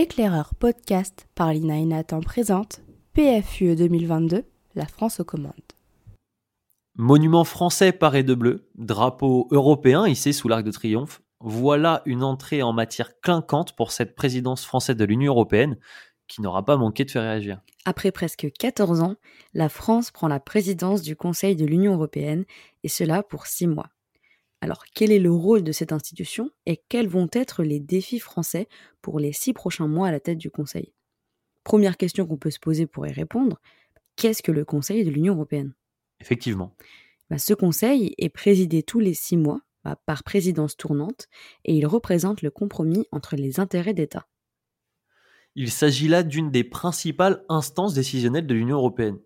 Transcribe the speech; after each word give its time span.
Éclaireur 0.00 0.54
podcast 0.54 1.26
par 1.34 1.52
Lina 1.52 1.76
et 1.76 1.84
Nathan 1.84 2.20
présente 2.20 2.82
PFUE 3.14 3.74
2022, 3.74 4.44
la 4.76 4.86
France 4.86 5.18
aux 5.18 5.24
commandes. 5.24 5.52
Monument 6.94 7.42
français 7.42 7.90
paré 7.90 8.22
de 8.22 8.34
bleu, 8.34 8.70
drapeau 8.76 9.48
européen 9.50 10.06
hissé 10.06 10.32
sous 10.32 10.46
l'arc 10.46 10.62
de 10.62 10.70
triomphe, 10.70 11.20
voilà 11.40 12.02
une 12.06 12.22
entrée 12.22 12.62
en 12.62 12.72
matière 12.72 13.20
clinquante 13.20 13.74
pour 13.74 13.90
cette 13.90 14.14
présidence 14.14 14.64
française 14.64 14.94
de 14.94 15.04
l'Union 15.04 15.32
européenne 15.32 15.76
qui 16.28 16.42
n'aura 16.42 16.64
pas 16.64 16.76
manqué 16.76 17.04
de 17.04 17.10
faire 17.10 17.22
réagir. 17.22 17.60
Après 17.84 18.12
presque 18.12 18.52
14 18.56 19.00
ans, 19.00 19.16
la 19.52 19.68
France 19.68 20.12
prend 20.12 20.28
la 20.28 20.38
présidence 20.38 21.02
du 21.02 21.16
Conseil 21.16 21.56
de 21.56 21.66
l'Union 21.66 21.94
européenne, 21.94 22.44
et 22.84 22.88
cela 22.88 23.24
pour 23.24 23.48
six 23.48 23.66
mois. 23.66 23.88
Alors, 24.60 24.84
quel 24.94 25.12
est 25.12 25.20
le 25.20 25.30
rôle 25.30 25.62
de 25.62 25.72
cette 25.72 25.92
institution 25.92 26.50
et 26.66 26.82
quels 26.88 27.08
vont 27.08 27.28
être 27.32 27.62
les 27.62 27.80
défis 27.80 28.18
français 28.18 28.68
pour 29.02 29.20
les 29.20 29.32
six 29.32 29.52
prochains 29.52 29.86
mois 29.86 30.08
à 30.08 30.12
la 30.12 30.20
tête 30.20 30.38
du 30.38 30.50
Conseil? 30.50 30.92
Première 31.62 31.96
question 31.96 32.26
qu'on 32.26 32.38
peut 32.38 32.50
se 32.50 32.58
poser 32.58 32.86
pour 32.86 33.06
y 33.06 33.12
répondre, 33.12 33.60
qu'est-ce 34.16 34.42
que 34.42 34.52
le 34.52 34.64
Conseil 34.64 35.04
de 35.04 35.10
l'Union 35.10 35.34
européenne? 35.34 35.74
Effectivement. 36.20 36.74
Bah, 37.30 37.38
ce 37.38 37.54
Conseil 37.54 38.14
est 38.18 38.30
présidé 38.30 38.82
tous 38.82 39.00
les 39.00 39.14
six 39.14 39.36
mois 39.36 39.60
bah, 39.84 40.00
par 40.06 40.24
présidence 40.24 40.76
tournante 40.76 41.28
et 41.64 41.74
il 41.74 41.86
représente 41.86 42.42
le 42.42 42.50
compromis 42.50 43.06
entre 43.12 43.36
les 43.36 43.60
intérêts 43.60 43.94
d'État. 43.94 44.26
Il 45.54 45.70
s'agit 45.70 46.08
là 46.08 46.22
d'une 46.22 46.50
des 46.50 46.64
principales 46.64 47.44
instances 47.48 47.94
décisionnelles 47.94 48.46
de 48.46 48.54
l'Union 48.54 48.78
européenne. 48.78 49.18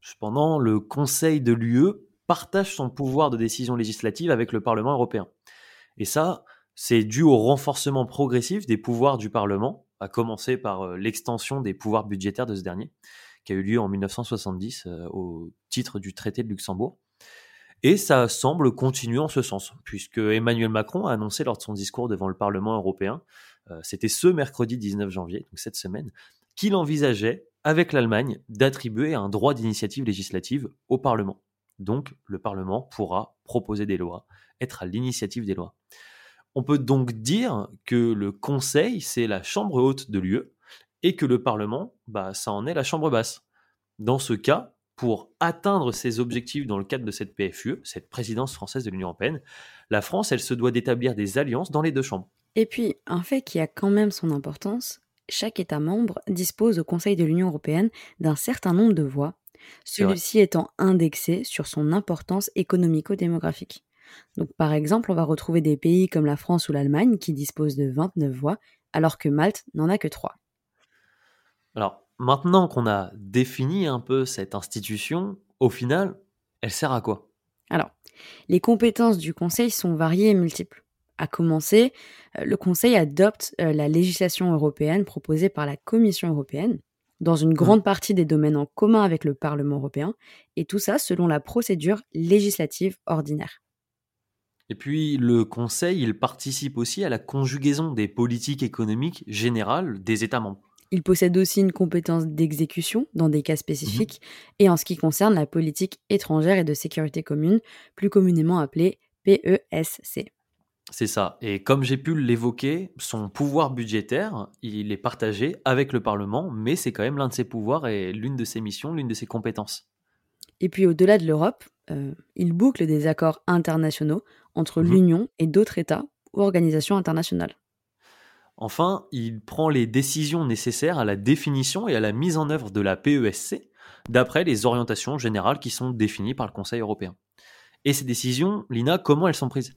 Cependant, 0.00 0.58
le 0.58 0.80
Conseil 0.80 1.40
de 1.40 1.52
l'UE 1.52 1.92
partage 2.28 2.76
son 2.76 2.90
pouvoir 2.90 3.30
de 3.30 3.36
décision 3.36 3.74
législative 3.74 4.30
avec 4.30 4.52
le 4.52 4.60
Parlement 4.60 4.92
européen. 4.92 5.26
Et 5.96 6.04
ça, 6.04 6.44
c'est 6.76 7.02
dû 7.02 7.22
au 7.22 7.36
renforcement 7.38 8.06
progressif 8.06 8.66
des 8.66 8.76
pouvoirs 8.76 9.18
du 9.18 9.30
Parlement, 9.30 9.86
à 9.98 10.08
commencer 10.08 10.56
par 10.56 10.82
euh, 10.82 10.96
l'extension 10.96 11.60
des 11.60 11.74
pouvoirs 11.74 12.04
budgétaires 12.04 12.46
de 12.46 12.54
ce 12.54 12.62
dernier, 12.62 12.92
qui 13.44 13.52
a 13.52 13.56
eu 13.56 13.62
lieu 13.62 13.80
en 13.80 13.88
1970 13.88 14.84
euh, 14.86 15.08
au 15.08 15.50
titre 15.70 15.98
du 15.98 16.14
traité 16.14 16.44
de 16.44 16.48
Luxembourg. 16.48 17.00
Et 17.82 17.96
ça 17.96 18.28
semble 18.28 18.74
continuer 18.74 19.18
en 19.18 19.28
ce 19.28 19.40
sens, 19.40 19.72
puisque 19.84 20.18
Emmanuel 20.18 20.68
Macron 20.68 21.06
a 21.06 21.14
annoncé 21.14 21.44
lors 21.44 21.56
de 21.56 21.62
son 21.62 21.72
discours 21.72 22.08
devant 22.08 22.28
le 22.28 22.36
Parlement 22.36 22.76
européen, 22.76 23.22
euh, 23.70 23.80
c'était 23.82 24.08
ce 24.08 24.28
mercredi 24.28 24.76
19 24.76 25.08
janvier, 25.08 25.46
donc 25.50 25.58
cette 25.58 25.76
semaine, 25.76 26.12
qu'il 26.56 26.74
envisageait, 26.74 27.48
avec 27.64 27.92
l'Allemagne, 27.92 28.38
d'attribuer 28.48 29.14
un 29.14 29.28
droit 29.28 29.54
d'initiative 29.54 30.04
législative 30.04 30.68
au 30.88 30.98
Parlement. 30.98 31.40
Donc, 31.78 32.14
le 32.26 32.38
Parlement 32.38 32.82
pourra 32.82 33.36
proposer 33.44 33.86
des 33.86 33.96
lois, 33.96 34.26
être 34.60 34.82
à 34.82 34.86
l'initiative 34.86 35.44
des 35.44 35.54
lois. 35.54 35.74
On 36.54 36.62
peut 36.62 36.78
donc 36.78 37.12
dire 37.12 37.68
que 37.84 38.12
le 38.12 38.32
Conseil, 38.32 39.00
c'est 39.00 39.26
la 39.26 39.42
chambre 39.42 39.82
haute 39.82 40.10
de 40.10 40.18
l'UE, 40.18 40.52
et 41.02 41.14
que 41.14 41.26
le 41.26 41.42
Parlement, 41.42 41.94
bah, 42.06 42.34
ça 42.34 42.52
en 42.52 42.66
est 42.66 42.74
la 42.74 42.82
chambre 42.82 43.10
basse. 43.10 43.46
Dans 43.98 44.18
ce 44.18 44.32
cas, 44.32 44.74
pour 44.96 45.30
atteindre 45.38 45.92
ses 45.92 46.18
objectifs 46.18 46.66
dans 46.66 46.78
le 46.78 46.84
cadre 46.84 47.04
de 47.04 47.12
cette 47.12 47.36
PFUE, 47.36 47.80
cette 47.84 48.10
présidence 48.10 48.52
française 48.52 48.84
de 48.84 48.90
l'Union 48.90 49.08
européenne, 49.08 49.40
la 49.90 50.02
France, 50.02 50.32
elle 50.32 50.40
se 50.40 50.54
doit 50.54 50.72
d'établir 50.72 51.14
des 51.14 51.38
alliances 51.38 51.70
dans 51.70 51.82
les 51.82 51.92
deux 51.92 52.02
chambres. 52.02 52.28
Et 52.56 52.66
puis, 52.66 52.96
un 53.06 53.22
fait 53.22 53.42
qui 53.42 53.60
a 53.60 53.68
quand 53.68 53.90
même 53.90 54.10
son 54.10 54.32
importance, 54.32 55.00
chaque 55.28 55.60
État 55.60 55.78
membre 55.78 56.18
dispose 56.26 56.80
au 56.80 56.84
Conseil 56.84 57.14
de 57.14 57.24
l'Union 57.24 57.48
européenne 57.48 57.90
d'un 58.18 58.34
certain 58.34 58.72
nombre 58.72 58.94
de 58.94 59.04
voix 59.04 59.34
celui-ci 59.84 60.40
étant 60.40 60.70
indexé 60.78 61.44
sur 61.44 61.66
son 61.66 61.92
importance 61.92 62.50
économico-démographique. 62.54 63.84
Donc 64.36 64.50
par 64.56 64.72
exemple, 64.72 65.10
on 65.10 65.14
va 65.14 65.24
retrouver 65.24 65.60
des 65.60 65.76
pays 65.76 66.08
comme 66.08 66.26
la 66.26 66.36
France 66.36 66.68
ou 66.68 66.72
l'Allemagne 66.72 67.18
qui 67.18 67.32
disposent 67.32 67.76
de 67.76 67.90
29 67.90 68.32
voix, 68.32 68.58
alors 68.92 69.18
que 69.18 69.28
Malte 69.28 69.64
n'en 69.74 69.88
a 69.88 69.98
que 69.98 70.08
3. 70.08 70.34
Alors 71.74 72.02
maintenant 72.18 72.68
qu'on 72.68 72.86
a 72.86 73.10
défini 73.14 73.86
un 73.86 74.00
peu 74.00 74.24
cette 74.24 74.54
institution, 74.54 75.36
au 75.60 75.70
final, 75.70 76.18
elle 76.60 76.70
sert 76.70 76.92
à 76.92 77.00
quoi? 77.00 77.28
Alors, 77.70 77.90
les 78.48 78.60
compétences 78.60 79.18
du 79.18 79.34
Conseil 79.34 79.70
sont 79.70 79.94
variées 79.94 80.30
et 80.30 80.34
multiples. 80.34 80.84
À 81.18 81.26
commencer, 81.26 81.92
euh, 82.38 82.44
le 82.44 82.56
Conseil 82.56 82.96
adopte 82.96 83.54
euh, 83.60 83.72
la 83.72 83.88
législation 83.88 84.52
européenne 84.52 85.04
proposée 85.04 85.48
par 85.48 85.66
la 85.66 85.76
Commission 85.76 86.28
européenne, 86.28 86.78
dans 87.20 87.36
une 87.36 87.50
mmh. 87.50 87.54
grande 87.54 87.84
partie 87.84 88.14
des 88.14 88.24
domaines 88.24 88.56
en 88.56 88.66
commun 88.66 89.02
avec 89.02 89.24
le 89.24 89.34
Parlement 89.34 89.76
européen, 89.76 90.14
et 90.56 90.64
tout 90.64 90.78
ça 90.78 90.98
selon 90.98 91.26
la 91.26 91.40
procédure 91.40 92.02
législative 92.12 92.96
ordinaire. 93.06 93.62
Et 94.70 94.74
puis 94.74 95.16
le 95.16 95.44
Conseil, 95.44 96.02
il 96.02 96.18
participe 96.18 96.76
aussi 96.76 97.02
à 97.04 97.08
la 97.08 97.18
conjugaison 97.18 97.92
des 97.92 98.06
politiques 98.06 98.62
économiques 98.62 99.24
générales 99.26 100.02
des 100.02 100.24
États 100.24 100.40
membres. 100.40 100.60
Il 100.90 101.02
possède 101.02 101.36
aussi 101.36 101.60
une 101.60 101.72
compétence 101.72 102.26
d'exécution 102.26 103.06
dans 103.14 103.28
des 103.28 103.42
cas 103.42 103.54
mmh 103.54 103.56
spécifiques, 103.56 104.20
et 104.58 104.68
en 104.68 104.76
ce 104.76 104.84
qui 104.84 104.96
concerne 104.96 105.34
la 105.34 105.46
politique 105.46 106.00
étrangère 106.08 106.58
et 106.58 106.64
de 106.64 106.74
sécurité 106.74 107.22
commune, 107.22 107.60
plus 107.94 108.10
communément 108.10 108.58
appelée 108.58 108.98
PESC. 109.24 110.32
C'est 110.90 111.06
ça. 111.06 111.36
Et 111.40 111.62
comme 111.62 111.82
j'ai 111.82 111.96
pu 111.96 112.18
l'évoquer, 112.18 112.92
son 112.98 113.28
pouvoir 113.28 113.70
budgétaire, 113.70 114.48
il 114.62 114.90
est 114.90 114.96
partagé 114.96 115.56
avec 115.64 115.92
le 115.92 116.02
Parlement, 116.02 116.50
mais 116.50 116.76
c'est 116.76 116.92
quand 116.92 117.02
même 117.02 117.18
l'un 117.18 117.28
de 117.28 117.34
ses 117.34 117.44
pouvoirs 117.44 117.86
et 117.86 118.12
l'une 118.12 118.36
de 118.36 118.44
ses 118.44 118.60
missions, 118.60 118.94
l'une 118.94 119.08
de 119.08 119.14
ses 119.14 119.26
compétences. 119.26 119.90
Et 120.60 120.68
puis 120.68 120.86
au-delà 120.86 121.18
de 121.18 121.26
l'Europe, 121.26 121.64
euh, 121.90 122.14
il 122.36 122.52
boucle 122.52 122.86
des 122.86 123.06
accords 123.06 123.42
internationaux 123.46 124.24
entre 124.54 124.82
mhm. 124.82 124.90
l'Union 124.90 125.28
et 125.38 125.46
d'autres 125.46 125.78
États 125.78 126.04
ou 126.32 126.42
organisations 126.42 126.96
internationales. 126.96 127.54
Enfin, 128.56 129.06
il 129.12 129.40
prend 129.40 129.68
les 129.68 129.86
décisions 129.86 130.44
nécessaires 130.44 130.98
à 130.98 131.04
la 131.04 131.14
définition 131.14 131.86
et 131.86 131.94
à 131.94 132.00
la 132.00 132.12
mise 132.12 132.36
en 132.36 132.50
œuvre 132.50 132.70
de 132.70 132.80
la 132.80 132.96
PESC, 132.96 133.60
d'après 134.08 134.42
les 134.42 134.66
orientations 134.66 135.16
générales 135.16 135.60
qui 135.60 135.70
sont 135.70 135.90
définies 135.90 136.34
par 136.34 136.46
le 136.46 136.52
Conseil 136.52 136.80
européen. 136.80 137.14
Et 137.84 137.92
ces 137.92 138.04
décisions, 138.04 138.64
Lina, 138.68 138.98
comment 138.98 139.28
elles 139.28 139.34
sont 139.34 139.48
prises? 139.48 139.74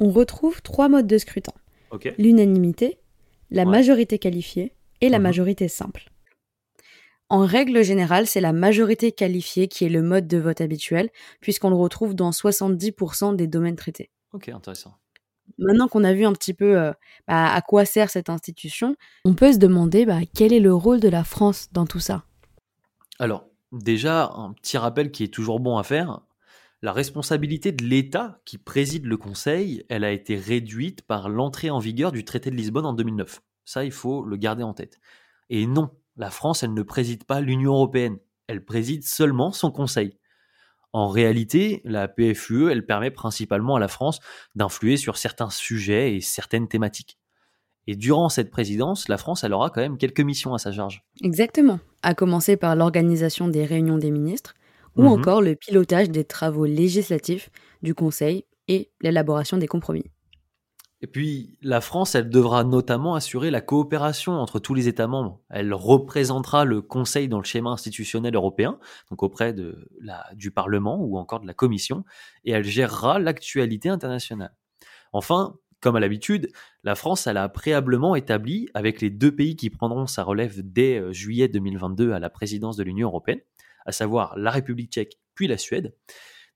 On 0.00 0.10
retrouve 0.10 0.62
trois 0.62 0.88
modes 0.88 1.06
de 1.06 1.18
scrutin. 1.18 1.52
L'unanimité, 2.18 2.98
la 3.50 3.64
majorité 3.64 4.18
qualifiée 4.18 4.72
et 5.00 5.08
la 5.08 5.18
mhm. 5.18 5.22
majorité 5.24 5.68
simple. 5.68 6.10
En 7.30 7.46
règle 7.46 7.82
générale, 7.82 8.26
c'est 8.26 8.40
la 8.40 8.52
majorité 8.52 9.12
qualifiée 9.12 9.68
qui 9.68 9.84
est 9.84 9.88
le 9.88 10.02
mode 10.02 10.26
de 10.28 10.38
vote 10.38 10.60
habituel, 10.60 11.10
puisqu'on 11.40 11.70
le 11.70 11.76
retrouve 11.76 12.14
dans 12.14 12.30
70% 12.30 13.34
des 13.34 13.46
domaines 13.46 13.76
traités. 13.76 14.10
Ok, 14.32 14.48
intéressant. 14.48 14.94
Maintenant 15.58 15.88
qu'on 15.88 16.04
a 16.04 16.12
vu 16.12 16.24
un 16.26 16.32
petit 16.32 16.54
peu 16.54 16.76
euh, 16.78 16.92
bah, 17.28 17.52
à 17.52 17.60
quoi 17.62 17.84
sert 17.84 18.10
cette 18.10 18.28
institution, 18.28 18.96
on 19.24 19.34
peut 19.34 19.52
se 19.52 19.58
demander 19.58 20.04
bah, 20.04 20.20
quel 20.34 20.52
est 20.52 20.60
le 20.60 20.74
rôle 20.74 21.00
de 21.00 21.08
la 21.08 21.24
France 21.24 21.68
dans 21.72 21.86
tout 21.86 22.00
ça? 22.00 22.24
Alors, 23.18 23.46
déjà, 23.72 24.30
un 24.34 24.52
petit 24.52 24.76
rappel 24.78 25.10
qui 25.10 25.24
est 25.24 25.32
toujours 25.32 25.60
bon 25.60 25.78
à 25.78 25.82
faire, 25.82 26.20
la 26.84 26.92
responsabilité 26.92 27.72
de 27.72 27.82
l'État 27.82 28.42
qui 28.44 28.58
préside 28.58 29.06
le 29.06 29.16
Conseil, 29.16 29.86
elle 29.88 30.04
a 30.04 30.12
été 30.12 30.36
réduite 30.36 31.00
par 31.00 31.30
l'entrée 31.30 31.70
en 31.70 31.78
vigueur 31.78 32.12
du 32.12 32.26
traité 32.26 32.50
de 32.50 32.56
Lisbonne 32.56 32.84
en 32.84 32.92
2009. 32.92 33.40
Ça, 33.64 33.86
il 33.86 33.90
faut 33.90 34.22
le 34.22 34.36
garder 34.36 34.64
en 34.64 34.74
tête. 34.74 34.98
Et 35.48 35.66
non, 35.66 35.88
la 36.18 36.28
France, 36.28 36.62
elle 36.62 36.74
ne 36.74 36.82
préside 36.82 37.24
pas 37.24 37.40
l'Union 37.40 37.72
européenne, 37.72 38.18
elle 38.48 38.66
préside 38.66 39.02
seulement 39.02 39.50
son 39.50 39.70
Conseil. 39.70 40.18
En 40.92 41.08
réalité, 41.08 41.80
la 41.86 42.06
PFUE, 42.06 42.70
elle 42.70 42.84
permet 42.84 43.10
principalement 43.10 43.76
à 43.76 43.80
la 43.80 43.88
France 43.88 44.20
d'influer 44.54 44.98
sur 44.98 45.16
certains 45.16 45.48
sujets 45.48 46.14
et 46.14 46.20
certaines 46.20 46.68
thématiques. 46.68 47.18
Et 47.86 47.96
durant 47.96 48.28
cette 48.28 48.50
présidence, 48.50 49.08
la 49.08 49.16
France, 49.16 49.42
elle 49.42 49.54
aura 49.54 49.70
quand 49.70 49.80
même 49.80 49.96
quelques 49.96 50.20
missions 50.20 50.52
à 50.52 50.58
sa 50.58 50.70
charge. 50.70 51.02
Exactement. 51.22 51.80
À 52.02 52.12
commencer 52.12 52.58
par 52.58 52.76
l'organisation 52.76 53.48
des 53.48 53.64
réunions 53.64 53.96
des 53.96 54.10
ministres, 54.10 54.54
ou 54.96 55.02
mmh 55.02 55.08
encore 55.08 55.42
le 55.42 55.56
pilotage 55.56 56.10
des 56.10 56.24
travaux 56.24 56.66
législatifs 56.66 57.50
du 57.82 57.94
Conseil 57.94 58.44
et 58.68 58.90
l'élaboration 59.02 59.56
des 59.56 59.66
compromis. 59.66 60.04
Et 61.04 61.06
puis, 61.06 61.58
la 61.60 61.82
France, 61.82 62.14
elle 62.14 62.30
devra 62.30 62.64
notamment 62.64 63.14
assurer 63.14 63.50
la 63.50 63.60
coopération 63.60 64.32
entre 64.32 64.58
tous 64.58 64.72
les 64.72 64.88
États 64.88 65.06
membres. 65.06 65.38
Elle 65.50 65.74
représentera 65.74 66.64
le 66.64 66.80
Conseil 66.80 67.28
dans 67.28 67.36
le 67.36 67.44
schéma 67.44 67.68
institutionnel 67.68 68.34
européen, 68.34 68.78
donc 69.10 69.22
auprès 69.22 69.52
de 69.52 69.86
la, 70.00 70.24
du 70.34 70.50
Parlement 70.50 70.98
ou 70.98 71.18
encore 71.18 71.40
de 71.40 71.46
la 71.46 71.52
Commission, 71.52 72.04
et 72.44 72.52
elle 72.52 72.64
gérera 72.64 73.18
l'actualité 73.18 73.90
internationale. 73.90 74.54
Enfin, 75.12 75.58
comme 75.80 75.96
à 75.96 76.00
l'habitude, 76.00 76.48
la 76.84 76.94
France 76.94 77.26
elle 77.26 77.36
a 77.36 77.50
préalablement 77.50 78.16
établi, 78.16 78.70
avec 78.72 79.02
les 79.02 79.10
deux 79.10 79.36
pays 79.36 79.56
qui 79.56 79.68
prendront 79.68 80.06
sa 80.06 80.22
relève 80.22 80.62
dès 80.62 80.98
euh, 80.98 81.12
juillet 81.12 81.48
2022 81.48 82.12
à 82.12 82.18
la 82.18 82.30
présidence 82.30 82.78
de 82.78 82.82
l'Union 82.82 83.08
européenne, 83.08 83.40
à 83.84 83.92
savoir 83.92 84.36
la 84.38 84.50
République 84.50 84.92
tchèque 84.92 85.18
puis 85.34 85.46
la 85.46 85.58
Suède. 85.58 85.94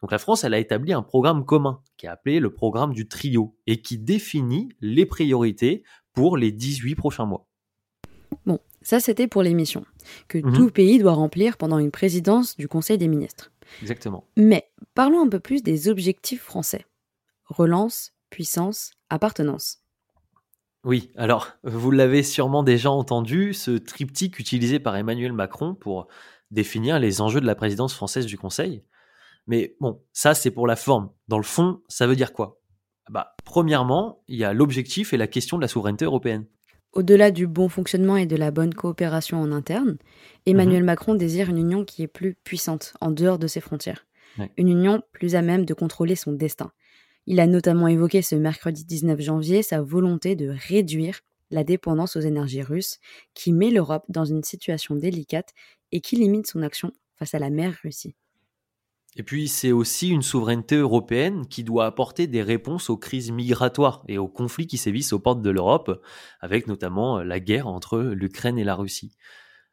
Donc 0.01 0.13
la 0.13 0.19
France, 0.19 0.45
elle 0.45 0.55
a 0.55 0.59
établi 0.59 0.93
un 0.93 1.03
programme 1.03 1.45
commun 1.45 1.83
qui 1.97 2.07
est 2.07 2.09
appelé 2.09 2.39
le 2.39 2.53
programme 2.53 2.93
du 2.93 3.09
trio 3.09 3.57
et 3.67 3.83
qui 3.83 3.99
définit 3.99 4.69
les 4.81 5.07
priorités 5.07 5.83
pour 6.13 6.37
les 6.37 6.53
18 6.53 6.95
prochains 6.95 7.27
mois. 7.27 7.47
Bon, 8.47 8.61
ça 8.83 9.01
c'était 9.01 9.27
pour 9.27 9.43
les 9.43 9.55
missions 9.55 9.85
que 10.29 10.39
mhm. 10.39 10.53
tout 10.53 10.71
pays 10.71 10.99
doit 10.99 11.15
remplir 11.15 11.57
pendant 11.57 11.79
une 11.79 11.91
présidence 11.91 12.57
du 12.57 12.69
Conseil 12.69 12.99
des 12.99 13.09
ministres. 13.09 13.51
Exactement. 13.83 14.25
Mais 14.37 14.71
parlons 14.95 15.21
un 15.21 15.29
peu 15.29 15.41
plus 15.41 15.63
des 15.63 15.89
objectifs 15.89 16.43
français. 16.43 16.87
Relance, 17.47 18.13
puissance, 18.31 18.93
appartenance. 19.11 19.79
Oui, 20.85 21.11
alors 21.17 21.49
vous 21.65 21.91
l'avez 21.91 22.23
sûrement 22.23 22.63
déjà 22.63 22.91
entendu, 22.91 23.53
ce 23.53 23.73
triptyque 23.73 24.39
utilisé 24.39 24.79
par 24.79 24.97
Emmanuel 24.97 25.33
Macron 25.33 25.75
pour 25.75 26.07
définir 26.51 26.99
les 26.99 27.21
enjeux 27.21 27.41
de 27.41 27.47
la 27.47 27.55
présidence 27.55 27.95
française 27.95 28.27
du 28.27 28.39
Conseil. 28.39 28.85
Mais 29.47 29.77
bon, 29.81 30.03
ça 30.13 30.35
c'est 30.35 30.51
pour 30.51 30.67
la 30.67 30.77
forme. 30.77 31.11
Dans 31.29 31.39
le 31.39 31.45
fond, 31.45 31.83
ça 31.89 32.07
veut 32.07 32.17
dire 32.17 32.33
quoi? 32.33 32.61
Bah, 33.11 33.35
Premièrement, 33.45 34.23
il 34.29 34.37
y 34.37 34.45
a 34.45 34.53
l'objectif 34.53 35.13
et 35.13 35.17
la 35.17 35.27
question 35.27 35.57
de 35.57 35.63
la 35.63 35.69
souveraineté 35.69 36.05
européenne. 36.05 36.47
Au-delà 36.93 37.31
du 37.31 37.47
bon 37.47 37.69
fonctionnement 37.69 38.17
et 38.17 38.27
de 38.27 38.37
la 38.37 38.51
bonne 38.51 38.75
coopération 38.75 39.41
en 39.41 39.53
interne, 39.53 39.99
Emmanuel 40.47 40.81
mhm. 40.81 40.87
Macron 40.87 41.15
désire 41.15 41.51
une 41.51 41.59
union 41.59 41.85
qui 41.85 42.03
est 42.03 42.09
plus 42.09 42.35
puissante 42.35 42.95
en 43.01 43.11
dehors 43.11 43.39
de 43.39 43.47
ses 43.47 43.61
frontières. 43.61 44.07
Une 44.57 44.69
union 44.69 45.03
plus 45.13 45.35
à 45.35 45.43
même 45.43 45.65
de 45.65 45.75
contrôler 45.75 46.15
son 46.15 46.33
destin. 46.33 46.71
Il 47.27 47.41
a 47.41 47.47
notamment 47.47 47.89
évoqué 47.89 48.23
ce 48.23 48.37
mercredi 48.37 48.85
19 48.85 49.21
janvier 49.21 49.63
sa 49.63 49.83
volonté 49.83 50.37
de 50.37 50.55
réduire 50.69 51.21
la 51.51 51.65
dépendance 51.65 52.17
aux 52.17 52.21
énergies 52.21 52.63
russes 52.63 52.99
qui 53.35 53.53
met 53.53 53.71
l'Europe 53.71 54.05
dans 54.09 54.25
une 54.25 54.45
situation 54.45 54.95
délicate 54.95 55.55
et 55.93 56.01
qui 56.01 56.17
limite 56.17 56.47
son 56.47 56.63
action 56.63 56.93
face 57.17 57.35
à 57.35 57.39
la 57.39 57.51
mer 57.51 57.77
Russie. 57.83 58.15
Et 59.17 59.23
puis 59.23 59.49
c'est 59.49 59.73
aussi 59.73 60.11
une 60.11 60.23
souveraineté 60.23 60.77
européenne 60.77 61.47
qui 61.49 61.65
doit 61.65 61.87
apporter 61.87 62.27
des 62.27 62.43
réponses 62.43 62.91
aux 62.91 62.97
crises 62.97 63.33
migratoires 63.33 64.05
et 64.07 64.19
aux 64.19 64.29
conflits 64.29 64.67
qui 64.67 64.77
sévissent 64.77 65.13
aux 65.13 65.19
portes 65.19 65.43
de 65.43 65.51
l'Europe, 65.51 66.03
avec 66.41 66.67
notamment 66.67 67.21
la 67.23 67.41
guerre 67.41 67.67
entre 67.67 67.99
l'Ukraine 67.99 68.59
et 68.59 68.65
la 68.65 68.77
Russie. 68.77 69.17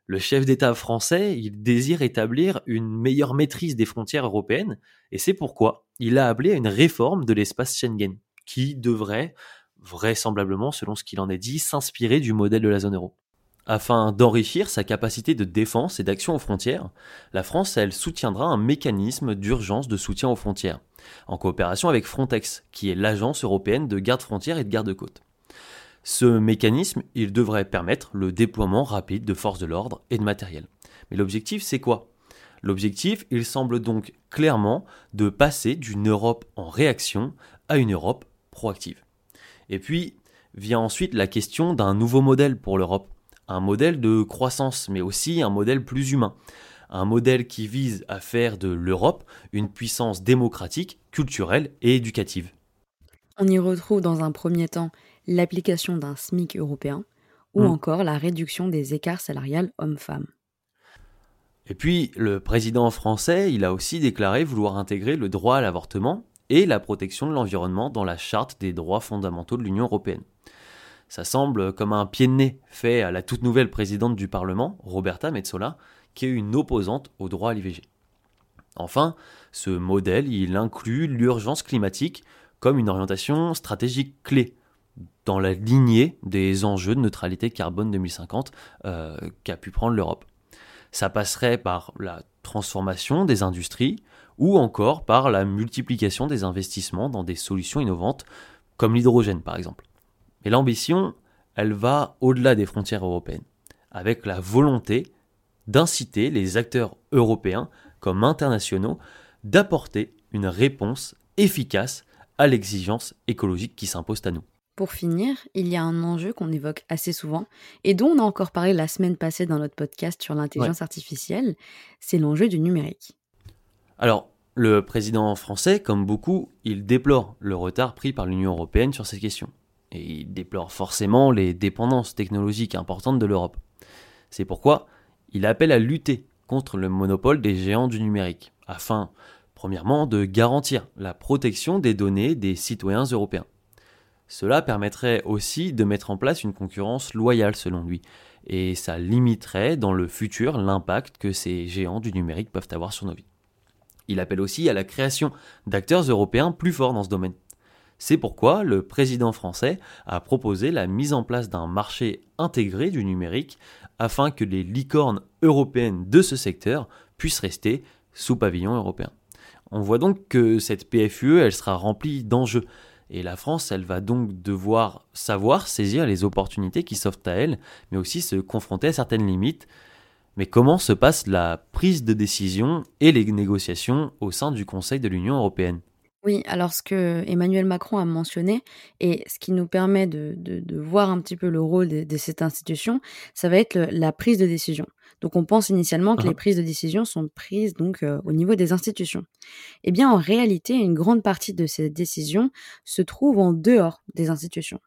Le 0.08 0.20
chef 0.20 0.46
d'État 0.46 0.74
français, 0.74 1.38
il 1.38 1.64
désire 1.64 2.02
établir 2.02 2.62
une 2.66 2.88
meilleure 2.88 3.34
maîtrise 3.34 3.76
des 3.76 3.86
frontières 3.86 4.26
européennes, 4.26 4.80
et 5.12 5.18
c'est 5.18 5.34
pourquoi 5.34 5.88
il 6.00 6.18
a 6.18 6.30
appelé 6.30 6.52
à 6.52 6.56
une 6.56 6.68
réforme 6.68 7.26
de 7.26 7.34
l'espace 7.34 7.76
Schengen, 7.76 8.18
qui 8.46 8.76
devrait, 8.76 9.34
vraisemblablement, 9.80 10.72
selon 10.72 10.96
ce 10.96 11.04
qu'il 11.04 11.20
en 11.20 11.30
est 11.30 11.40
dit, 11.40 11.60
s'inspirer 11.60 12.20
du 12.20 12.34
modèle 12.34 12.62
de 12.62 12.70
la 12.70 12.80
zone 12.80 12.96
euro. 12.96 13.18
Afin 13.68 14.12
d'enrichir 14.12 14.70
sa 14.70 14.84
capacité 14.84 15.34
de 15.34 15.44
défense 15.44 16.00
et 16.00 16.04
d'action 16.04 16.36
aux 16.36 16.40
frontières, 16.40 16.90
la 17.34 17.42
France, 17.42 17.78
elle, 17.78 17.94
soutiendra 17.94 18.46
un 18.46 18.58
mécanisme 18.58 19.34
d'urgence 19.34 19.88
de 19.88 19.98
soutien 19.98 20.30
aux 20.30 20.36
frontières, 20.36 20.82
en 21.26 21.40
coopération 21.40 21.90
avec 21.90 22.06
Frontex, 22.06 22.64
qui 22.72 22.92
est 22.92 22.96
l'agence 22.96 23.44
européenne 23.44 23.88
de 23.88 23.98
garde-frontières 23.98 24.60
et 24.60 24.64
de 24.64 24.70
garde-côtes. 24.70 25.24
Ce 26.04 26.26
mécanisme, 26.26 27.02
il 27.16 27.34
devrait 27.34 27.66
permettre 27.66 28.12
le 28.14 28.32
déploiement 28.32 28.84
rapide 28.84 29.26
de 29.26 29.34
forces 29.34 29.58
de 29.58 29.66
l'ordre 29.66 30.04
et 30.12 30.20
de 30.20 30.24
matériel. 30.24 30.68
Mais 31.10 31.18
l'objectif, 31.18 31.64
c'est 31.64 31.80
quoi? 31.80 32.12
L'objectif, 32.62 33.26
il 33.32 33.46
semble 33.46 33.80
donc 33.80 34.14
clairement 34.30 34.86
de 35.14 35.30
passer 35.30 35.76
d'une 35.76 36.08
Europe 36.08 36.46
en 36.56 36.70
réaction 36.70 37.34
à 37.68 37.78
une 37.78 37.94
Europe 37.94 38.26
proactive. 38.52 39.04
Et 39.70 39.80
puis 39.80 40.18
vient 40.54 40.80
ensuite 40.80 41.16
la 41.16 41.26
question 41.26 41.74
d'un 41.74 41.96
nouveau 41.96 42.22
modèle 42.22 42.60
pour 42.60 42.78
l'Europe 42.78 43.15
un 43.48 43.60
modèle 43.60 44.00
de 44.00 44.24
croissance, 44.24 44.90
mais 44.90 45.02
aussi 45.02 45.42
un 45.42 45.50
modèle 45.50 45.84
plus 45.84 46.12
humain. 46.12 46.34
Un 46.90 47.06
modèle 47.06 47.48
qui 47.48 47.68
vise 47.68 48.06
à 48.08 48.20
faire 48.20 48.58
de 48.58 48.70
l'Europe 48.70 49.24
une 49.52 49.70
puissance 49.70 50.24
démocratique, 50.24 51.00
culturelle 51.12 51.72
et 51.82 51.96
éducative. 51.96 52.52
On 53.38 53.48
y 53.48 53.60
retrouve 53.60 54.02
dans 54.02 54.24
un 54.24 54.32
premier 54.32 54.68
temps 54.68 54.92
l'application 55.28 55.98
d'un 55.98 56.16
SMIC 56.16 56.56
européen 56.56 57.04
ou 57.54 57.64
hmm. 57.64 57.68
encore 57.68 58.04
la 58.04 58.18
réduction 58.18 58.68
des 58.68 58.94
écarts 58.94 59.22
salariales 59.22 59.72
hommes-femmes. 59.78 60.28
Et 61.68 61.74
puis, 61.74 62.12
le 62.16 62.40
président 62.40 62.90
français, 62.92 63.52
il 63.52 63.66
a 63.66 63.74
aussi 63.74 64.00
déclaré 64.00 64.44
vouloir 64.44 64.78
intégrer 64.78 65.16
le 65.16 65.30
droit 65.30 65.58
à 65.58 65.62
l'avortement 65.62 66.24
et 66.50 66.68
la 66.68 66.80
protection 66.80 67.28
de 67.28 67.34
l'environnement 67.34 67.90
dans 67.90 68.04
la 68.04 68.18
charte 68.18 68.62
des 68.62 68.72
droits 68.72 69.00
fondamentaux 69.00 69.58
de 69.58 69.64
l'Union 69.64 69.86
européenne. 69.86 70.22
Ça 71.16 71.24
semble 71.24 71.72
comme 71.72 71.94
un 71.94 72.06
pied 72.06 72.28
de 72.28 72.34
nez 72.34 72.60
fait 72.68 73.02
à 73.02 73.10
la 73.10 73.22
toute 73.22 73.42
nouvelle 73.42 73.72
présidente 73.72 74.18
du 74.18 74.28
Parlement, 74.28 74.78
Roberta 74.84 75.32
Metsola, 75.32 75.78
qui 76.14 76.26
est 76.26 76.30
une 76.30 76.54
opposante 76.58 77.10
au 77.20 77.30
droit 77.30 77.52
à 77.52 77.54
l'IVG. 77.54 77.84
Enfin, 78.76 79.16
ce 79.54 79.70
modèle, 79.70 80.28
il 80.28 80.58
inclut 80.58 81.08
l'urgence 81.08 81.64
climatique 81.64 82.26
comme 82.60 82.80
une 82.80 82.90
orientation 82.90 83.54
stratégique 83.54 84.22
clé 84.24 84.58
dans 85.24 85.40
la 85.40 85.54
lignée 85.54 86.20
des 86.24 86.66
enjeux 86.66 86.96
de 86.96 87.00
neutralité 87.00 87.50
carbone 87.50 87.92
2050 87.92 88.52
euh, 88.84 89.16
qu'a 89.46 89.56
pu 89.56 89.72
prendre 89.72 89.96
l'Europe. 89.96 90.26
Ça 90.92 91.10
passerait 91.10 91.58
par 91.58 91.94
la 91.98 92.24
transformation 92.44 93.24
des 93.24 93.42
industries 93.42 94.04
ou 94.38 94.58
encore 94.58 95.06
par 95.06 95.32
la 95.32 95.46
multiplication 95.46 96.28
des 96.28 96.44
investissements 96.44 97.10
dans 97.10 97.24
des 97.24 97.36
solutions 97.36 97.80
innovantes 97.80 98.26
comme 98.76 98.96
l'hydrogène 98.96 99.42
par 99.42 99.56
exemple. 99.56 99.86
Mais 100.46 100.52
l'ambition, 100.52 101.16
elle 101.56 101.74
va 101.74 102.18
au-delà 102.22 102.54
des 102.54 102.68
frontières 102.68 103.04
européennes, 103.04 103.44
avec 103.90 104.28
la 104.28 104.40
volonté 104.40 105.12
d'inciter 105.66 106.30
les 106.30 106.58
acteurs 106.58 106.96
européens 107.12 107.70
comme 108.00 108.24
internationaux 108.24 109.00
d'apporter 109.44 110.16
une 110.32 110.46
réponse 110.46 111.16
efficace 111.38 112.06
à 112.38 112.46
l'exigence 112.46 113.16
écologique 113.28 113.76
qui 113.76 113.88
s'impose 113.88 114.22
à 114.26 114.32
nous. 114.32 114.44
Pour 114.76 114.92
finir, 114.92 115.36
il 115.56 115.68
y 115.68 115.78
a 115.78 115.84
un 115.84 116.04
enjeu 116.04 116.34
qu'on 116.34 116.52
évoque 116.52 116.86
assez 116.90 117.14
souvent 117.14 117.48
et 117.84 117.94
dont 117.94 118.10
on 118.10 118.20
a 118.20 118.24
encore 118.24 118.52
parlé 118.52 118.74
la 118.74 118.88
semaine 118.88 119.16
passée 119.16 119.46
dans 119.46 119.58
notre 119.58 119.76
podcast 119.76 120.22
sur 120.22 120.36
l'intelligence 120.36 120.82
artificielle, 120.82 121.56
c'est 122.00 122.18
l'enjeu 122.18 122.50
du 122.50 122.60
numérique. 122.60 123.16
Alors, 123.98 124.30
le 124.54 124.86
président 124.86 125.34
français, 125.36 125.80
comme 125.80 126.06
beaucoup, 126.06 126.52
il 126.66 126.86
déplore 126.86 127.36
le 127.40 127.56
retard 127.56 127.96
pris 127.96 128.14
par 128.14 128.26
l'Union 128.26 128.52
européenne 128.52 128.94
sur 128.94 129.06
ces 129.06 129.20
questions 129.20 129.50
et 129.96 130.20
il 130.22 130.34
déplore 130.34 130.72
forcément 130.72 131.32
les 131.32 131.54
dépendances 131.54 132.16
technologiques 132.16 132.76
importantes 132.76 133.20
de 133.20 133.26
l'Europe. 133.26 133.58
C'est 134.30 134.46
pourquoi 134.46 134.88
il 135.30 135.46
appelle 135.46 135.72
à 135.72 135.80
lutter 135.80 136.26
contre 136.48 136.78
le 136.78 136.90
monopole 136.90 137.42
des 137.42 137.56
géants 137.56 137.88
du 137.88 138.02
numérique, 138.02 138.54
afin, 138.68 139.10
premièrement, 139.56 140.06
de 140.06 140.26
garantir 140.26 140.88
la 140.98 141.14
protection 141.14 141.80
des 141.80 141.94
données 141.94 142.36
des 142.36 142.56
citoyens 142.56 143.06
européens. 143.06 143.46
Cela 144.28 144.62
permettrait 144.62 145.22
aussi 145.24 145.74
de 145.74 145.84
mettre 145.84 146.10
en 146.10 146.18
place 146.18 146.44
une 146.44 146.54
concurrence 146.54 147.14
loyale 147.14 147.56
selon 147.56 147.84
lui, 147.84 148.02
et 148.48 148.76
ça 148.76 148.98
limiterait 148.98 149.78
dans 149.78 149.94
le 149.94 150.08
futur 150.08 150.58
l'impact 150.58 151.18
que 151.18 151.32
ces 151.32 151.68
géants 151.68 152.00
du 152.00 152.12
numérique 152.12 152.52
peuvent 152.52 152.68
avoir 152.72 152.94
sur 152.94 153.06
nos 153.06 153.14
vies. 153.14 153.26
Il 154.08 154.20
appelle 154.20 154.42
aussi 154.42 154.70
à 154.70 154.74
la 154.74 154.84
création 154.84 155.32
d'acteurs 155.66 156.04
européens 156.04 156.52
plus 156.52 156.72
forts 156.72 156.94
dans 156.94 157.04
ce 157.04 157.10
domaine. 157.10 157.34
C'est 157.98 158.18
pourquoi 158.18 158.64
le 158.64 158.82
président 158.82 159.32
français 159.32 159.80
a 160.06 160.20
proposé 160.20 160.72
la 160.72 160.88
mise 160.88 161.14
en 161.14 161.24
place 161.24 161.50
d'un 161.50 161.68
marché 161.68 162.22
intégré 162.38 162.90
du 162.90 163.06
numérique 163.06 163.58
afin 164.00 164.32
que 164.32 164.44
les 164.44 164.64
licornes 164.64 165.22
européennes 165.42 166.10
de 166.10 166.22
ce 166.22 166.36
secteur 166.36 166.90
puissent 167.18 167.40
rester 167.40 167.84
sous 168.14 168.36
pavillon 168.36 168.76
européen. 168.76 169.12
On 169.72 169.82
voit 169.82 169.98
donc 169.98 170.28
que 170.28 170.60
cette 170.60 170.90
PFUE, 170.90 171.40
elle 171.40 171.52
sera 171.52 171.76
remplie 171.76 172.24
d'enjeux. 172.24 172.66
Et 173.10 173.24
la 173.24 173.36
France, 173.36 173.72
elle 173.72 173.86
va 173.86 174.02
donc 174.02 174.42
devoir 174.42 175.06
savoir 175.14 175.68
saisir 175.68 176.06
les 176.06 176.24
opportunités 176.24 176.84
qui 176.84 176.96
s'offrent 176.96 177.28
à 177.28 177.32
elle, 177.32 177.60
mais 177.92 177.98
aussi 177.98 178.22
se 178.22 178.36
confronter 178.36 178.88
à 178.88 178.94
certaines 178.94 179.28
limites. 179.28 179.68
Mais 180.38 180.48
comment 180.48 180.78
se 180.78 180.92
passe 180.92 181.28
la 181.28 181.66
prise 181.72 182.04
de 182.04 182.14
décision 182.14 182.84
et 183.00 183.12
les 183.12 183.26
négociations 183.32 184.12
au 184.20 184.32
sein 184.32 184.52
du 184.52 184.66
Conseil 184.66 185.00
de 185.00 185.08
l'Union 185.08 185.36
européenne? 185.36 185.80
Oui, 186.26 186.42
alors 186.48 186.74
ce 186.74 186.82
que 186.82 187.24
Emmanuel 187.28 187.66
Macron 187.66 188.00
a 188.00 188.06
mentionné 188.06 188.64
et 189.00 189.24
ce 189.28 189.38
qui 189.38 189.52
nous 189.52 189.68
permet 189.68 190.08
de, 190.08 190.34
de, 190.36 190.80
voir 190.80 191.12
un 191.12 191.22
petit 191.22 191.38
peu 191.38 191.50
le 191.50 191.62
rôle 191.62 191.88
de, 191.88 192.18
cette 192.18 192.42
institution, 192.42 193.00
ça 193.36 193.48
va 193.48 193.58
être 193.58 193.78
la 193.92 194.12
prise 194.12 194.40
de 194.40 194.48
décision. 194.48 194.88
Donc 195.22 195.36
on 195.36 195.46
pense 195.46 195.70
initialement 195.70 196.16
que 196.16 196.28
les 196.28 196.34
prises 196.34 196.58
de 196.58 196.64
décision 196.64 197.06
sont 197.06 197.30
prises 197.34 197.74
donc 197.74 198.02
euh, 198.02 198.20
au 198.26 198.34
niveau 198.34 198.56
des 198.56 198.74
institutions. 198.74 199.24
Eh 199.84 199.92
bien 199.92 200.10
en 200.10 200.18
réalité, 200.18 200.74
une 200.74 200.96
grande 200.96 201.22
partie 201.22 201.54
de 201.54 201.68
ces 201.68 201.90
décisions 201.90 202.50
se 202.84 203.04
trouve 203.04 203.38
en 203.38 203.54
dehors 203.54 204.04
des 204.16 204.30
institutions. 204.30 204.80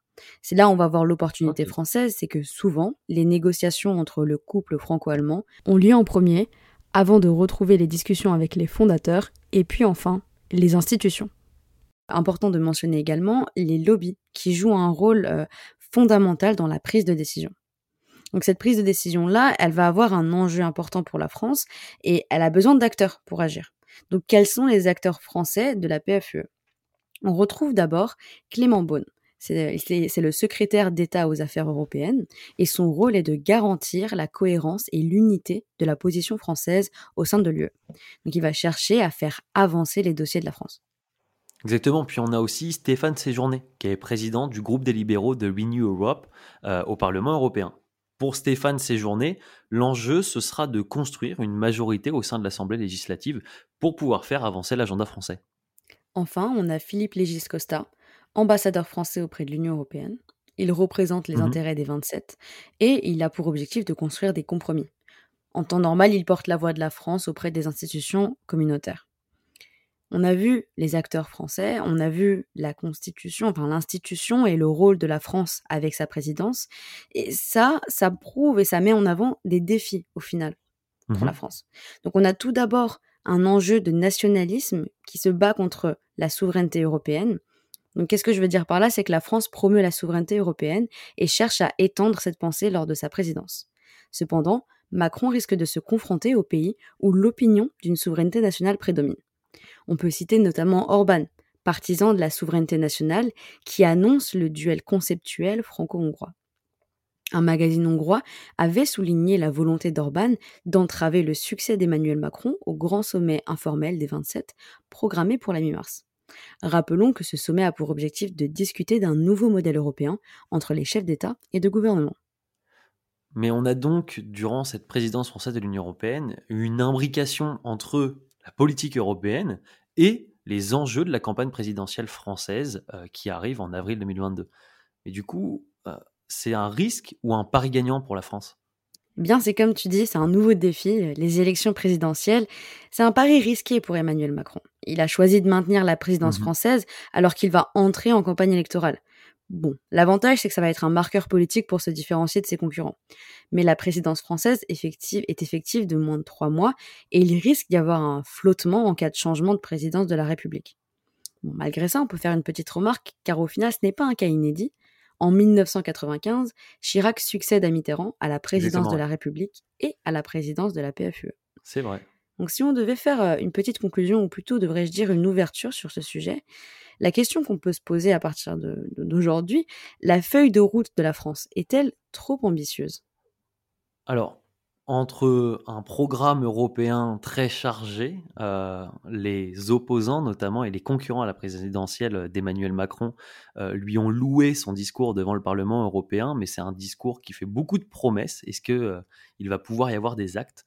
C'est 0.43 0.57
là 0.57 0.69
où 0.69 0.73
on 0.73 0.77
va 0.77 0.89
voir 0.89 1.05
l'opportunité 1.05 1.65
française, 1.65 2.17
c'est 2.19 2.27
que 2.27 2.43
souvent 2.43 2.95
les 3.09 3.25
négociations 3.25 3.99
entre 3.99 4.25
le 4.25 4.39
couple 4.39 4.77
franco-allemand 4.77 5.45
ont 5.67 5.77
lieu 5.77 5.95
en 5.95 6.03
premier 6.03 6.49
avant 6.93 7.21
de 7.21 7.29
retrouver 7.29 7.77
les 7.77 7.87
discussions 7.87 8.33
avec 8.33 8.57
les 8.57 8.67
fondateurs 8.67 9.31
et 9.53 9.63
puis 9.63 9.85
enfin 9.85 10.23
les 10.51 10.75
institutions. 10.75 11.31
Important 12.09 12.51
de 12.51 12.59
mentionner 12.59 12.99
également 12.99 13.47
les 13.57 13.79
lobbies 13.79 14.17
qui 14.33 14.55
jouent 14.55 14.75
un 14.75 14.91
rôle 14.91 15.27
euh, 15.27 15.45
fondamental 15.93 16.57
dans 16.57 16.67
la 16.67 16.81
prise 16.81 17.05
de 17.05 17.15
décision. 17.15 17.51
Donc 18.33 18.45
cette 18.45 18.59
prise 18.59 18.77
de 18.77 18.83
décision-là, 18.83 19.55
elle 19.59 19.73
va 19.73 19.89
avoir 19.89 20.13
un 20.13 20.33
enjeu 20.33 20.63
important 20.63 21.03
pour 21.03 21.19
la 21.19 21.29
France 21.29 21.65
et 22.05 22.27
elle 22.31 22.43
a 22.43 22.51
besoin 22.51 22.75
d'acteurs 22.75 23.23
pour 23.25 23.41
agir. 23.41 23.73
Donc 24.11 24.23
quels 24.27 24.47
sont 24.47 24.67
les 24.67 24.87
acteurs 24.87 25.23
français 25.23 25.77
de 25.77 25.89
la 25.89 26.01
PFUE 26.01 26.45
On 27.23 27.33
retrouve 27.33 27.75
d'abord 27.75 28.17
Clément 28.51 28.83
Beaune. 28.83 29.05
C'est 29.39 30.21
le 30.21 30.33
secrétaire 30.33 30.91
d'État 30.91 31.29
aux 31.29 31.41
affaires 31.41 31.69
européennes 31.69 32.27
et 32.59 32.67
son 32.67 32.91
rôle 32.91 33.17
est 33.17 33.23
de 33.23 33.37
garantir 33.37 34.17
la 34.17 34.27
cohérence 34.27 34.87
et 34.93 35.03
l'unité 35.03 35.65
de 35.79 35.85
la 35.85 35.97
position 35.97 36.37
française 36.39 36.91
au 37.17 37.25
sein 37.25 37.39
de 37.39 37.51
l'UE. 37.51 37.71
Donc 38.25 38.35
il 38.35 38.41
va 38.41 38.53
chercher 38.53 39.01
à 39.01 39.11
faire 39.11 39.41
avancer 39.55 40.03
les 40.03 40.15
dossiers 40.15 40.41
de 40.41 40.45
la 40.45 40.53
France. 40.53 40.83
Exactement. 41.65 42.05
Puis 42.05 42.21
on 42.21 42.33
a 42.33 42.41
aussi 42.41 42.73
Stéphane 42.73 43.17
Séjourné, 43.17 43.63
qui 43.79 43.89
est 43.89 43.97
président 43.97 44.47
du 44.47 44.63
groupe 44.63 44.85
des 44.85 44.93
libéraux 44.93 45.35
de 45.35 45.49
Renew 45.49 45.89
Europe 45.89 46.29
euh, 46.65 46.85
au 46.85 46.97
Parlement 46.97 47.33
européen. 47.33 47.75
Pour 48.19 48.35
Stéphane 48.35 48.79
Séjourné, 48.79 49.39
l'enjeu, 49.71 50.23
ce 50.23 50.41
sera 50.41 50.67
de 50.67 50.81
construire 50.83 51.39
une 51.41 51.55
majorité 51.55 52.11
au 52.11 52.23
sein 52.23 52.39
de 52.39 52.45
l'Assemblée 52.45 52.77
législative 52.77 53.41
pour 53.79 53.95
pouvoir 53.95 54.25
faire 54.25 54.45
avancer 54.45 54.75
l'agenda 54.75 55.05
français. 55.05 55.41
Enfin, 56.15 56.53
on 56.57 56.69
a 56.69 56.81
Philippe 56.81 57.15
Légis 57.15 57.47
Costa, 57.47 57.87
ambassadeur 58.35 58.89
français 58.89 59.23
auprès 59.23 59.45
de 59.45 59.51
l'Union 59.51 59.75
européenne. 59.75 60.19
Il 60.59 60.73
représente 60.73 61.29
les 61.29 61.37
Mhm. 61.37 61.43
intérêts 61.43 61.75
des 61.75 61.85
27 61.85 62.37
et 62.81 63.09
il 63.11 63.23
a 63.23 63.31
pour 63.31 63.47
objectif 63.47 63.85
de 63.85 63.93
construire 63.95 64.33
des 64.33 64.45
compromis. 64.45 64.89
En 65.55 65.65
temps 65.65 65.81
normal, 65.81 66.15
il 66.15 66.25
porte 66.25 66.49
la 66.49 66.57
voix 66.59 66.73
de 66.75 66.81
la 66.81 66.91
France 66.91 67.29
auprès 67.29 67.51
des 67.53 67.67
institutions 67.69 68.39
communautaires. 68.47 69.09
On 70.11 70.25
a 70.25 70.35
vu 70.35 70.65
les 70.79 70.95
acteurs 70.95 71.29
français, 71.29 71.81
on 71.81 71.99
a 71.99 72.09
vu 72.09 72.49
la 72.55 72.73
constitution, 72.73 73.49
enfin 73.49 73.69
l'institution 73.69 74.47
et 74.47 74.57
le 74.57 74.67
rôle 74.67 74.97
de 74.97 75.07
la 75.07 75.21
France 75.21 75.63
avec 75.69 75.93
sa 75.95 76.07
présidence. 76.07 76.69
Et 77.15 77.31
ça, 77.31 77.81
ça 77.89 78.11
prouve 78.11 78.59
et 78.59 78.65
ça 78.65 78.81
met 78.81 78.95
en 78.95 79.05
avant 79.05 79.39
des 79.45 79.61
défis 79.61 80.07
au 80.15 80.21
final 80.21 80.55
pour 81.13 81.25
Mhm. 81.25 81.27
la 81.27 81.35
France. 81.35 81.67
Donc 82.05 82.17
on 82.17 82.25
a 82.25 82.35
tout 82.35 82.53
d'abord 82.53 83.01
un 83.27 83.47
enjeu 83.47 83.81
de 83.81 83.93
nationalisme 83.93 84.87
qui 85.07 85.19
se 85.19 85.29
bat 85.31 85.55
contre 85.55 85.99
la 86.19 86.31
souveraineté 86.31 86.83
européenne. 86.83 87.39
Donc 87.99 88.09
qu'est-ce 88.09 88.25
que 88.25 88.33
je 88.33 88.41
veux 88.41 88.49
dire 88.49 88.65
par 88.65 88.79
là? 88.81 88.91
C'est 88.91 89.05
que 89.05 89.13
la 89.13 89.21
France 89.21 89.49
promeut 89.49 89.83
la 89.83 89.91
souveraineté 89.91 90.39
européenne 90.39 90.87
et 91.19 91.27
cherche 91.27 91.61
à 91.61 91.73
étendre 91.79 92.21
cette 92.21 92.39
pensée 92.39 92.71
lors 92.71 92.87
de 92.87 92.95
sa 92.95 93.09
présidence. 93.09 93.69
Cependant, 94.13 94.65
Macron 94.93 95.29
risque 95.29 95.55
de 95.55 95.65
se 95.65 95.81
confronter 95.81 96.35
aux 96.35 96.45
pays 96.45 96.77
où 97.01 97.13
l'opinion 97.13 97.71
d'une 97.83 97.97
souveraineté 97.97 98.41
nationale 98.41 98.79
prédomine. 98.79 99.17
On 99.89 99.97
peut 99.97 100.11
citer 100.11 100.39
notamment 100.39 100.91
Orban, 100.91 101.27
partisan 101.65 102.15
de 102.15 102.21
la 102.21 102.31
souveraineté 102.31 102.79
nationale, 102.79 103.31
qui 103.67 103.85
annonce 103.85 104.33
le 104.35 104.49
duel 104.49 104.83
conceptuel 104.83 105.63
franco-hongrois. 105.63 106.33
Un 107.33 107.43
magazine 107.43 107.87
hongrois 107.87 108.23
avait 108.57 108.87
souligné 108.87 109.37
la 109.37 109.51
volonté 109.51 109.91
d'Orban 109.91 110.35
d'entraver 110.65 111.23
le 111.23 111.35
succès 111.35 111.77
d'Emmanuel 111.77 112.17
Macron 112.17 112.57
au 112.65 112.75
grand 112.75 113.03
sommet 113.03 113.43
informel 113.47 113.99
des 113.99 114.07
27 114.07 114.55
programmé 114.89 115.37
pour 115.37 115.53
la 115.53 115.61
mi-mars. 115.61 116.08
Rappelons 116.63 117.13
que 117.13 117.25
ce 117.25 117.37
sommet 117.37 117.65
a 117.65 117.73
pour 117.73 117.91
objectif 117.91 118.35
de 118.35 118.47
discuter 118.47 119.01
d'un 119.01 119.15
nouveau 119.15 119.51
modèle 119.51 119.77
européen 119.77 120.19
entre 120.51 120.75
les 120.75 120.85
chefs 120.85 121.05
d'État 121.05 121.37
et 121.53 121.61
de 121.61 121.69
gouvernement. 121.69 122.17
Mais 123.35 123.51
on 123.51 123.65
a 123.65 123.75
donc, 123.75 124.21
durant 124.21 124.65
cette 124.65 124.89
présidence 124.89 125.29
française 125.29 125.55
de 125.55 125.61
l'Union 125.61 125.83
européenne, 125.83 126.41
une 126.49 126.81
imbrication 126.81 127.61
entre 127.63 128.17
la 128.45 128.53
politique 128.53 128.97
européenne 128.97 129.61
et 129.97 130.33
les 130.47 130.75
enjeux 130.75 131.05
de 131.05 131.11
la 131.11 131.21
campagne 131.21 131.51
présidentielle 131.51 132.09
française 132.09 132.85
euh, 132.95 133.07
qui 133.13 133.29
arrive 133.29 133.61
en 133.61 133.73
avril 133.73 133.99
2022. 133.99 134.49
Et 135.05 135.11
du 135.11 135.23
coup, 135.23 135.67
euh, 135.87 135.97
c'est 136.27 136.55
un 136.55 136.69
risque 136.71 137.17
ou 137.23 137.35
un 137.35 137.45
pari 137.45 137.71
gagnant 137.71 138.01
pour 138.01 138.17
la 138.17 138.23
France? 138.23 138.59
Eh 139.19 139.21
Bien, 139.23 139.41
c'est 139.41 139.55
comme 139.55 139.75
tu 139.75 139.89
dis, 139.89 140.07
c'est 140.07 140.19
un 140.19 140.29
nouveau 140.29 140.55
défi. 140.55 141.15
Les 141.15 141.41
élections 141.41 141.73
présidentielles, 141.73 142.47
c'est 142.91 143.03
un 143.03 143.13
pari 143.13 143.41
risqué 143.41 143.81
pour 143.81 143.97
Emmanuel 143.97 144.33
Macron. 144.33 144.61
Il 144.85 145.01
a 145.01 145.07
choisi 145.07 145.43
de 145.43 145.49
maintenir 145.49 145.85
la 145.85 145.97
présidence 145.97 146.39
Mhm. 146.39 146.43
française 146.45 146.85
alors 147.13 147.35
qu'il 147.35 147.51
va 147.51 147.71
entrer 147.75 148.13
en 148.13 148.23
campagne 148.23 148.53
électorale. 148.53 149.01
Bon, 149.51 149.75
l'avantage, 149.91 150.39
c'est 150.39 150.49
que 150.49 150.55
ça 150.55 150.61
va 150.61 150.69
être 150.69 150.85
un 150.85 150.91
marqueur 150.91 151.27
politique 151.27 151.67
pour 151.67 151.81
se 151.81 151.91
différencier 151.91 152.41
de 152.43 152.47
ses 152.47 152.59
concurrents. 152.59 152.99
Mais 153.51 153.63
la 153.63 153.77
présidence 153.77 154.21
française 154.21 154.61
effective, 154.69 155.25
est 155.27 155.43
effective 155.43 155.87
de 155.87 155.97
moins 155.97 156.19
de 156.19 156.23
trois 156.23 156.51
mois 156.51 156.75
et 157.13 157.21
il 157.21 157.41
risque 157.41 157.67
d'y 157.71 157.77
avoir 157.79 158.01
un 158.03 158.23
flottement 158.25 158.87
en 158.87 158.95
cas 158.95 159.09
de 159.11 159.15
changement 159.17 159.55
de 159.55 159.59
présidence 159.59 160.07
de 160.07 160.15
la 160.15 160.25
République. 160.25 160.77
Bon, 161.43 161.53
malgré 161.55 161.89
ça, 161.89 162.01
on 162.03 162.07
peut 162.07 162.19
faire 162.19 162.33
une 162.33 162.43
petite 162.43 162.69
remarque, 162.71 163.15
car 163.25 163.41
au 163.41 163.47
final, 163.47 163.73
ce 163.73 163.79
n'est 163.83 163.93
pas 163.93 164.05
un 164.05 164.15
cas 164.15 164.27
inédit. 164.27 164.73
En 165.21 165.31
1995, 165.31 166.53
Chirac 166.81 167.19
succède 167.21 167.65
à 167.65 167.71
Mitterrand 167.71 168.17
à 168.21 168.29
la 168.29 168.39
présidence 168.41 168.67
Exactement, 168.87 168.93
de 168.93 168.99
la 168.99 169.07
République 169.07 169.65
et 169.81 169.97
à 170.05 170.13
la 170.13 170.23
présidence 170.23 170.73
de 170.73 170.81
la 170.81 170.93
PFUE. 170.93 171.33
C'est 171.65 171.81
vrai. 171.81 172.01
Donc 172.39 172.51
si 172.51 172.63
on 172.63 172.73
devait 172.73 172.95
faire 172.97 173.21
euh, 173.21 173.37
une 173.39 173.51
petite 173.51 173.79
conclusion, 173.81 174.23
ou 174.23 174.29
plutôt 174.29 174.59
devrais-je 174.61 174.93
dire 174.93 175.11
une 175.11 175.27
ouverture 175.27 175.73
sur 175.73 175.91
ce 175.91 176.01
sujet, 176.01 176.45
la 177.01 177.11
question 177.11 177.43
qu'on 177.43 177.59
peut 177.59 177.73
se 177.73 177.81
poser 177.81 178.13
à 178.13 178.21
partir 178.21 178.57
de- 178.57 178.89
de- 178.97 179.05
d'aujourd'hui, 179.05 179.67
la 180.01 180.23
feuille 180.23 180.53
de 180.53 180.61
route 180.61 180.89
de 180.97 181.03
la 181.03 181.13
France 181.13 181.49
est-elle 181.57 181.93
trop 182.13 182.39
ambitieuse? 182.43 183.03
Alors, 184.07 184.41
entre 184.89 185.63
un 185.67 185.83
programme 185.83 186.45
européen 186.45 187.19
très 187.21 187.51
chargé, 187.51 188.25
euh, 188.41 188.87
les 189.09 189.71
opposants 189.71 190.23
notamment 190.23 190.65
et 190.65 190.71
les 190.71 190.81
concurrents 190.81 191.21
à 191.21 191.27
la 191.27 191.35
présidentielle 191.35 192.29
d'Emmanuel 192.29 192.73
Macron 192.73 193.15
euh, 193.59 193.75
lui 193.75 193.99
ont 193.99 194.09
loué 194.09 194.55
son 194.55 194.73
discours 194.73 195.13
devant 195.13 195.35
le 195.35 195.43
Parlement 195.43 195.85
européen, 195.85 196.35
mais 196.35 196.47
c'est 196.47 196.63
un 196.63 196.73
discours 196.73 197.21
qui 197.21 197.35
fait 197.35 197.45
beaucoup 197.45 197.77
de 197.77 197.85
promesses. 197.85 198.43
Est-ce 198.47 198.63
que 198.63 198.73
euh, 198.73 199.01
il 199.39 199.51
va 199.51 199.59
pouvoir 199.59 199.91
y 199.91 199.95
avoir 199.95 200.17
des 200.17 200.39
actes? 200.39 200.65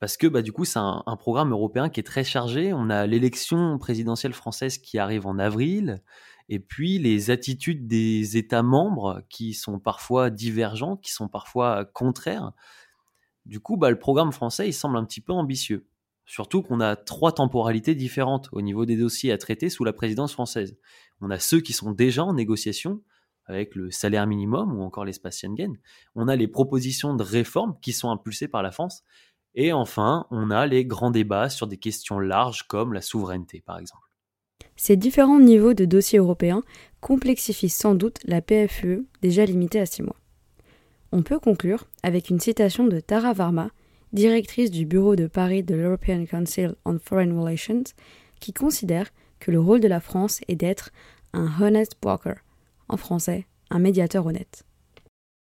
Parce 0.00 0.16
que 0.16 0.26
bah, 0.26 0.42
du 0.42 0.50
coup, 0.50 0.64
c'est 0.64 0.80
un, 0.80 1.04
un 1.06 1.16
programme 1.16 1.52
européen 1.52 1.90
qui 1.90 2.00
est 2.00 2.04
très 2.04 2.24
chargé. 2.24 2.72
On 2.72 2.90
a 2.90 3.06
l'élection 3.06 3.78
présidentielle 3.78 4.32
française 4.32 4.78
qui 4.78 4.98
arrive 4.98 5.26
en 5.26 5.38
avril. 5.38 6.02
Et 6.48 6.58
puis 6.58 6.98
les 6.98 7.30
attitudes 7.30 7.86
des 7.86 8.36
États 8.36 8.62
membres 8.62 9.22
qui 9.28 9.54
sont 9.54 9.78
parfois 9.78 10.30
divergentes, 10.30 11.02
qui 11.02 11.12
sont 11.12 11.28
parfois 11.28 11.84
contraires. 11.84 12.52
Du 13.48 13.60
coup, 13.60 13.76
bah, 13.76 13.90
le 13.90 13.98
programme 13.98 14.30
français, 14.30 14.68
il 14.68 14.74
semble 14.74 14.96
un 14.96 15.04
petit 15.04 15.22
peu 15.22 15.32
ambitieux. 15.32 15.86
Surtout 16.26 16.62
qu'on 16.62 16.80
a 16.80 16.94
trois 16.94 17.32
temporalités 17.32 17.94
différentes 17.94 18.50
au 18.52 18.60
niveau 18.60 18.84
des 18.84 18.96
dossiers 18.96 19.32
à 19.32 19.38
traiter 19.38 19.70
sous 19.70 19.84
la 19.84 19.94
présidence 19.94 20.34
française. 20.34 20.76
On 21.22 21.30
a 21.30 21.38
ceux 21.38 21.60
qui 21.60 21.72
sont 21.72 21.90
déjà 21.90 22.22
en 22.22 22.34
négociation, 22.34 23.02
avec 23.46 23.74
le 23.74 23.90
salaire 23.90 24.26
minimum 24.26 24.78
ou 24.78 24.82
encore 24.82 25.06
l'espace 25.06 25.38
Schengen. 25.38 25.78
On 26.14 26.28
a 26.28 26.36
les 26.36 26.46
propositions 26.46 27.16
de 27.16 27.22
réforme 27.22 27.78
qui 27.80 27.94
sont 27.94 28.10
impulsées 28.10 28.48
par 28.48 28.62
la 28.62 28.70
France. 28.70 29.02
Et 29.54 29.72
enfin, 29.72 30.26
on 30.30 30.50
a 30.50 30.66
les 30.66 30.84
grands 30.84 31.10
débats 31.10 31.48
sur 31.48 31.66
des 31.66 31.78
questions 31.78 32.18
larges 32.18 32.64
comme 32.64 32.92
la 32.92 33.00
souveraineté, 33.00 33.62
par 33.64 33.78
exemple. 33.78 34.04
Ces 34.76 34.96
différents 34.96 35.40
niveaux 35.40 35.72
de 35.72 35.86
dossiers 35.86 36.18
européens 36.18 36.62
complexifient 37.00 37.70
sans 37.70 37.94
doute 37.94 38.18
la 38.24 38.42
PFUE 38.42 39.08
déjà 39.22 39.46
limitée 39.46 39.80
à 39.80 39.86
six 39.86 40.02
mois. 40.02 40.16
On 41.10 41.22
peut 41.22 41.38
conclure 41.38 41.86
avec 42.02 42.28
une 42.28 42.40
citation 42.40 42.86
de 42.86 43.00
Tara 43.00 43.32
Varma, 43.32 43.70
directrice 44.12 44.70
du 44.70 44.84
bureau 44.84 45.16
de 45.16 45.26
Paris 45.26 45.62
de 45.62 45.74
l'European 45.74 46.26
Council 46.26 46.74
on 46.84 46.98
Foreign 46.98 47.38
Relations, 47.38 47.84
qui 48.40 48.52
considère 48.52 49.08
que 49.40 49.50
le 49.50 49.60
rôle 49.60 49.80
de 49.80 49.88
la 49.88 50.00
France 50.00 50.40
est 50.48 50.56
d'être 50.56 50.90
un 51.32 51.50
honest 51.60 51.96
broker, 52.00 52.36
en 52.88 52.96
français, 52.96 53.46
un 53.70 53.78
médiateur 53.78 54.26
honnête. 54.26 54.64